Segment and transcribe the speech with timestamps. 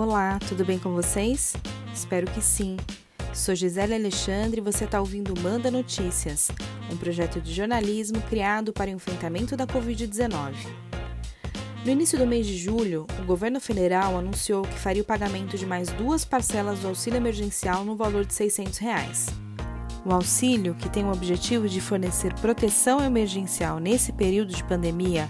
[0.00, 1.56] Olá, tudo bem com vocês?
[1.92, 2.76] Espero que sim.
[3.34, 6.52] Sou Gisele Alexandre e você está ouvindo Manda Notícias,
[6.88, 10.54] um projeto de jornalismo criado para o enfrentamento da Covid-19.
[11.84, 15.66] No início do mês de julho, o governo federal anunciou que faria o pagamento de
[15.66, 19.26] mais duas parcelas do auxílio emergencial no valor de 600 reais.
[20.06, 25.28] O auxílio, que tem o objetivo de fornecer proteção emergencial nesse período de pandemia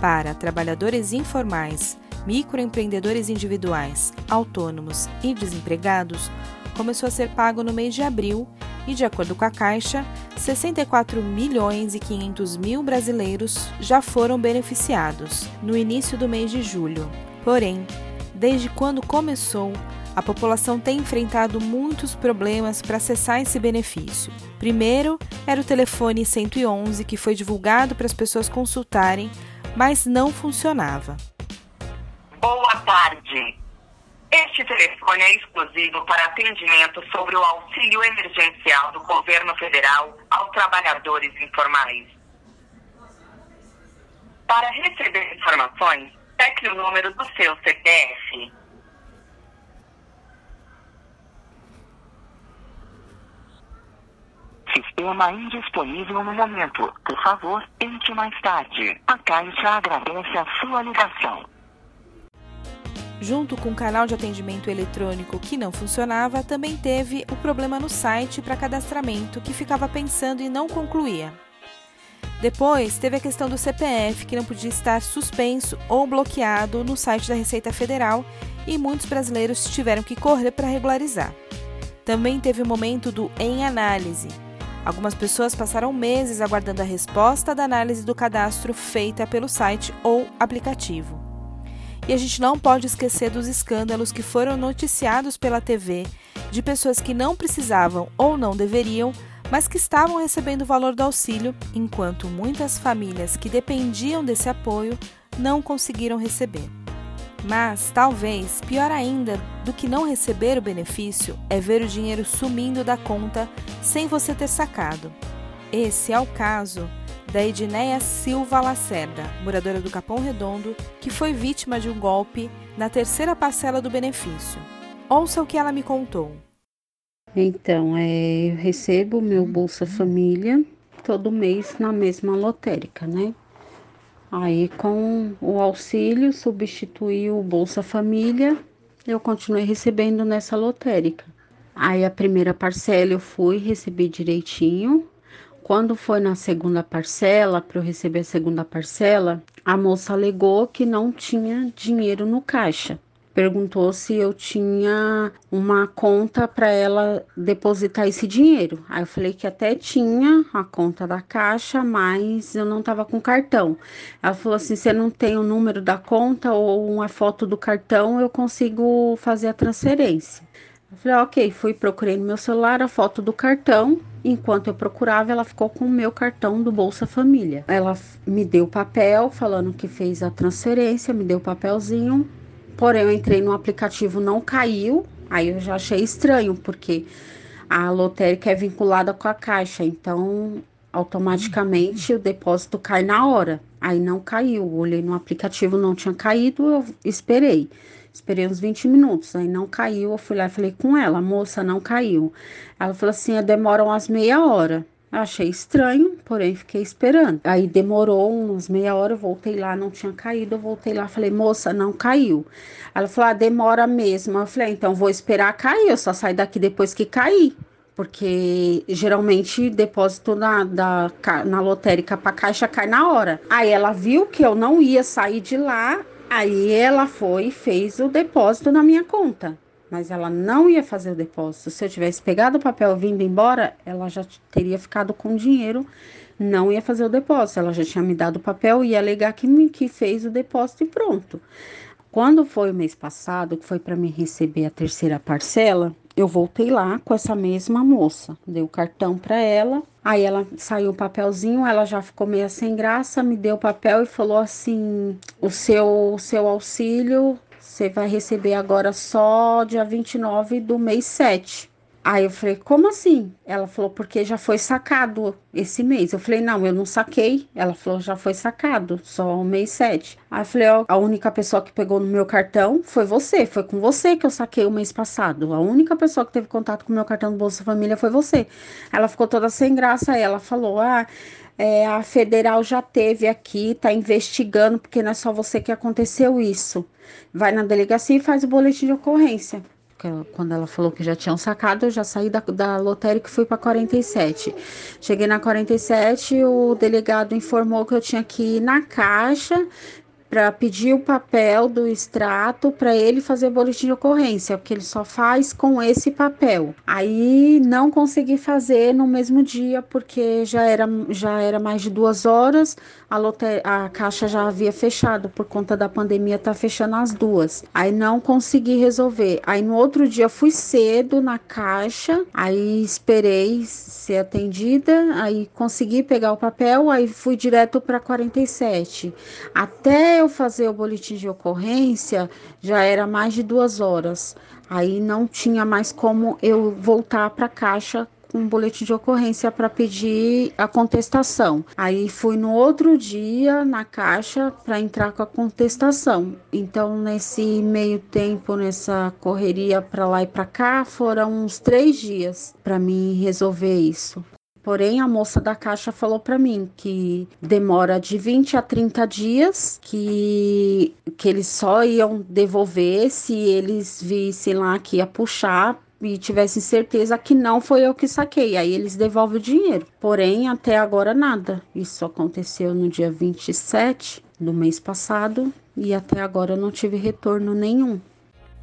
[0.00, 6.30] para trabalhadores informais microempreendedores individuais, autônomos e desempregados
[6.76, 8.46] começou a ser pago no mês de abril
[8.86, 10.04] e, de acordo com a Caixa,
[10.36, 17.10] 64 milhões e 500 mil brasileiros já foram beneficiados no início do mês de julho.
[17.42, 17.86] Porém,
[18.34, 19.72] desde quando começou,
[20.14, 24.32] a população tem enfrentado muitos problemas para acessar esse benefício.
[24.58, 29.30] Primeiro, era o telefone 111 que foi divulgado para as pessoas consultarem,
[29.74, 31.16] mas não funcionava.
[32.46, 33.58] Boa tarde.
[34.30, 41.34] Este telefone é exclusivo para atendimento sobre o auxílio emergencial do governo federal aos trabalhadores
[41.42, 42.06] informais.
[44.46, 48.52] Para receber informações, pegue o número do seu CPF.
[54.72, 56.94] Sistema indisponível no momento.
[57.04, 59.00] Por favor, tente mais tarde.
[59.08, 61.55] A Caixa agradece a sua ligação.
[63.20, 67.88] Junto com o canal de atendimento eletrônico que não funcionava, também teve o problema no
[67.88, 71.32] site para cadastramento que ficava pensando e não concluía.
[72.40, 77.28] Depois, teve a questão do CPF, que não podia estar suspenso ou bloqueado no site
[77.28, 78.24] da Receita Federal
[78.66, 81.32] e muitos brasileiros tiveram que correr para regularizar.
[82.04, 84.28] Também teve o momento do em análise.
[84.84, 90.28] Algumas pessoas passaram meses aguardando a resposta da análise do cadastro feita pelo site ou
[90.38, 91.25] aplicativo.
[92.08, 96.06] E a gente não pode esquecer dos escândalos que foram noticiados pela TV
[96.50, 99.12] de pessoas que não precisavam ou não deveriam,
[99.50, 104.96] mas que estavam recebendo o valor do auxílio, enquanto muitas famílias que dependiam desse apoio
[105.36, 106.68] não conseguiram receber.
[107.44, 112.82] Mas, talvez, pior ainda do que não receber o benefício é ver o dinheiro sumindo
[112.82, 113.48] da conta
[113.82, 115.12] sem você ter sacado.
[115.72, 116.88] Esse é o caso
[117.36, 122.88] da Edneia Silva Lacerda, moradora do Capão Redondo, que foi vítima de um golpe na
[122.88, 124.58] terceira parcela do benefício.
[125.06, 126.32] Ouça o que ela me contou.
[127.36, 130.64] Então, é, eu recebo meu Bolsa Família
[131.04, 133.34] todo mês na mesma lotérica, né?
[134.32, 138.56] Aí, com o auxílio, substituiu o Bolsa Família,
[139.06, 141.26] eu continuei recebendo nessa lotérica.
[141.74, 145.06] Aí, a primeira parcela eu fui, recebi direitinho,
[145.66, 150.86] quando foi na segunda parcela, para eu receber a segunda parcela, a moça alegou que
[150.86, 153.00] não tinha dinheiro no caixa.
[153.34, 158.84] Perguntou se eu tinha uma conta para ela depositar esse dinheiro.
[158.88, 163.20] Aí eu falei que até tinha a conta da caixa, mas eu não estava com
[163.20, 163.76] cartão.
[164.22, 168.20] Ela falou assim: você não tem o número da conta ou uma foto do cartão,
[168.20, 170.45] eu consigo fazer a transferência.
[170.96, 174.00] Eu falei, ok, fui, procurei no meu celular a foto do cartão.
[174.24, 177.64] Enquanto eu procurava, ela ficou com o meu cartão do Bolsa Família.
[177.68, 177.96] Ela
[178.26, 182.26] me deu o papel falando que fez a transferência, me deu o papelzinho.
[182.78, 185.04] Porém, eu entrei no aplicativo, não caiu.
[185.28, 187.04] Aí eu já achei estranho, porque
[187.68, 193.60] a lotérica é vinculada com a caixa, então automaticamente o depósito cai na hora.
[193.78, 194.66] Aí não caiu.
[194.72, 197.68] Olhei no aplicativo, não tinha caído, eu esperei.
[198.16, 200.12] Esperei uns 20 minutos, aí não caiu.
[200.12, 202.32] Eu fui lá e falei com ela, moça, não caiu.
[202.80, 204.86] Ela falou assim: demora umas meia hora.
[205.12, 207.40] Eu achei estranho, porém fiquei esperando.
[207.44, 210.54] Aí demorou umas meia hora, eu voltei lá, não tinha caído.
[210.54, 212.44] Eu voltei lá, falei, moça, não caiu.
[212.94, 214.38] Ela falou, ah, demora mesmo.
[214.38, 217.54] Eu falei, ah, então vou esperar cair, eu só saio daqui depois que cair
[217.94, 221.10] porque geralmente depósito na, da,
[221.46, 223.40] na lotérica para caixa cai na hora.
[223.48, 228.00] Aí ela viu que eu não ia sair de lá, Aí ela foi e fez
[228.00, 229.56] o depósito na minha conta,
[229.90, 231.70] mas ela não ia fazer o depósito.
[231.70, 235.86] Se eu tivesse pegado o papel vindo embora, ela já teria ficado com dinheiro,
[236.38, 237.60] não ia fazer o depósito.
[237.60, 240.30] Ela já tinha me dado o papel e ia alegar que, me, que fez o
[240.30, 241.40] depósito e pronto.
[242.10, 246.70] Quando foi o mês passado, que foi para me receber a terceira parcela, eu voltei
[246.70, 249.82] lá com essa mesma moça, dei o cartão para ela.
[250.02, 254.02] Aí ela saiu o papelzinho, ela já ficou meio sem graça, me deu o papel
[254.02, 260.60] e falou assim: "O seu o seu auxílio você vai receber agora só dia 29
[260.60, 261.70] do mês 7".
[262.08, 263.34] Aí eu falei, como assim?
[263.44, 266.12] Ela falou, porque já foi sacado esse mês.
[266.12, 267.48] Eu falei, não, eu não saquei.
[267.52, 270.16] Ela falou, já foi sacado, só o mês 7.
[270.30, 273.44] Aí eu falei, ó, a única pessoa que pegou no meu cartão foi você.
[273.44, 275.52] Foi com você que eu saquei o mês passado.
[275.52, 278.46] A única pessoa que teve contato com o meu cartão do Bolsa Família foi você.
[278.92, 280.12] Ela ficou toda sem graça.
[280.12, 281.06] Aí ela falou, ah.
[281.58, 286.38] É, a federal já teve aqui, tá investigando, porque não é só você que aconteceu
[286.40, 286.84] isso.
[287.32, 289.62] Vai na delegacia e faz o boletim de ocorrência
[290.32, 293.44] quando ela falou que já tinham sacado, eu já saí da, da lotérica e fui
[293.44, 294.54] para 47.
[295.00, 299.66] Cheguei na 47, o delegado informou que eu tinha que ir na caixa
[300.28, 305.04] para pedir o papel do extrato para ele fazer boletim de ocorrência, porque ele só
[305.04, 306.74] faz com esse papel.
[306.86, 312.26] Aí não consegui fazer no mesmo dia porque já era, já era mais de duas
[312.26, 312.76] horas,
[313.08, 317.64] a, lote a caixa já havia fechado por conta da pandemia, tá fechando as duas.
[317.72, 319.40] Aí não consegui resolver.
[319.46, 326.32] Aí no outro dia fui cedo na caixa, aí esperei ser atendida, aí consegui pegar
[326.32, 329.14] o papel, aí fui direto para 47.
[329.54, 332.30] Até eu fazer o boletim de ocorrência,
[332.60, 334.36] já era mais de duas horas.
[334.68, 339.70] Aí não tinha mais como eu voltar para a caixa um boletim de ocorrência para
[339.70, 341.64] pedir a contestação.
[341.76, 346.36] Aí fui no outro dia na caixa para entrar com a contestação.
[346.52, 352.54] Então, nesse meio tempo, nessa correria para lá e para cá, foram uns três dias
[352.62, 354.22] para mim resolver isso.
[354.66, 359.78] Porém, a moça da caixa falou para mim que demora de 20 a 30 dias,
[359.80, 366.60] que, que eles só iam devolver se eles vissem lá que ia puxar e tivessem
[366.60, 368.56] certeza que não foi eu que saquei.
[368.56, 369.86] Aí eles devolvem o dinheiro.
[370.00, 371.62] Porém, até agora nada.
[371.72, 377.54] Isso aconteceu no dia 27 do mês passado e até agora eu não tive retorno
[377.54, 378.00] nenhum.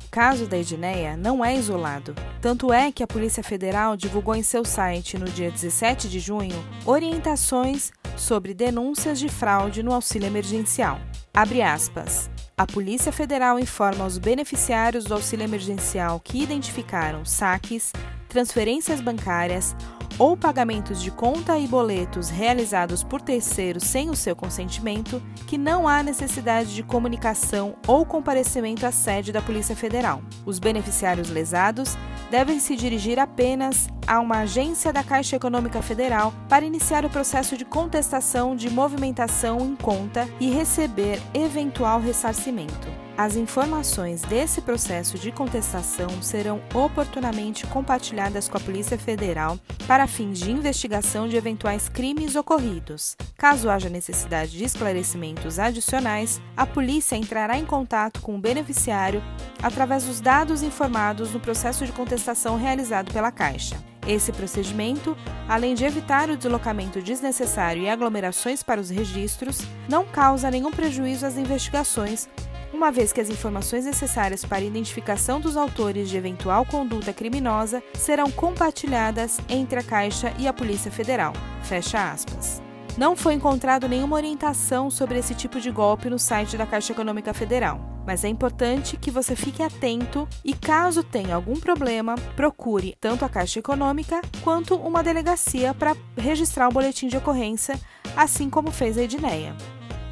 [0.05, 2.13] O caso da Edneia não é isolado.
[2.41, 6.55] Tanto é que a Polícia Federal divulgou em seu site, no dia 17 de junho,
[6.85, 10.99] orientações sobre denúncias de fraude no auxílio emergencial.
[11.33, 12.29] Abre aspas.
[12.55, 17.91] A Polícia Federal informa aos beneficiários do auxílio emergencial que identificaram saques,
[18.29, 19.75] transferências bancárias
[20.17, 25.87] ou pagamentos de conta e boletos realizados por terceiros sem o seu consentimento, que não
[25.87, 30.21] há necessidade de comunicação ou comparecimento à sede da Polícia Federal.
[30.45, 31.97] Os beneficiários lesados
[32.29, 37.55] devem se dirigir apenas a uma agência da Caixa Econômica Federal para iniciar o processo
[37.55, 43.02] de contestação de movimentação em conta e receber eventual ressarcimento.
[43.15, 50.39] As informações desse processo de contestação serão oportunamente compartilhadas com a Polícia Federal para fins
[50.39, 53.15] de investigação de eventuais crimes ocorridos.
[53.37, 59.21] Caso haja necessidade de esclarecimentos adicionais, a polícia entrará em contato com o beneficiário
[59.61, 63.75] através dos dados informados no processo de contestação realizado pela Caixa.
[64.07, 65.15] Esse procedimento,
[65.47, 71.25] além de evitar o deslocamento desnecessário e aglomerações para os registros, não causa nenhum prejuízo
[71.25, 72.27] às investigações
[72.73, 77.83] uma vez que as informações necessárias para a identificação dos autores de eventual conduta criminosa
[77.93, 81.33] serão compartilhadas entre a Caixa e a Polícia Federal.
[81.61, 82.61] Fecha aspas.
[82.97, 87.33] Não foi encontrado nenhuma orientação sobre esse tipo de golpe no site da Caixa Econômica
[87.33, 93.25] Federal, mas é importante que você fique atento e, caso tenha algum problema, procure tanto
[93.25, 97.79] a Caixa Econômica quanto uma delegacia para registrar o boletim de ocorrência,
[98.15, 99.55] assim como fez a Edneia.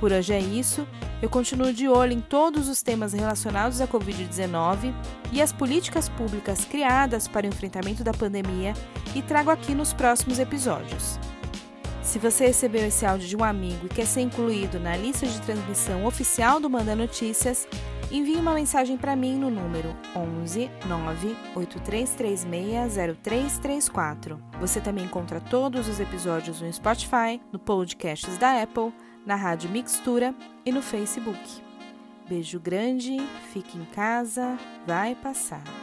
[0.02, 0.86] Por hoje é isso.
[1.22, 4.92] Eu continuo de olho em todos os temas relacionados à Covid-19
[5.32, 8.74] e as políticas públicas criadas para o enfrentamento da pandemia
[9.14, 11.20] e trago aqui nos próximos episódios.
[12.02, 15.40] Se você recebeu esse áudio de um amigo e quer ser incluído na lista de
[15.42, 17.68] transmissão oficial do Manda Notícias,
[18.10, 20.68] envie uma mensagem para mim no número 11
[21.56, 24.40] 983360334.
[24.60, 28.92] Você também encontra todos os episódios no Spotify, no podcasts da Apple
[29.26, 30.34] na Rádio Mixtura
[30.66, 31.40] e no Facebook.
[32.28, 33.18] Beijo grande,
[33.52, 35.81] fique em casa, vai passar.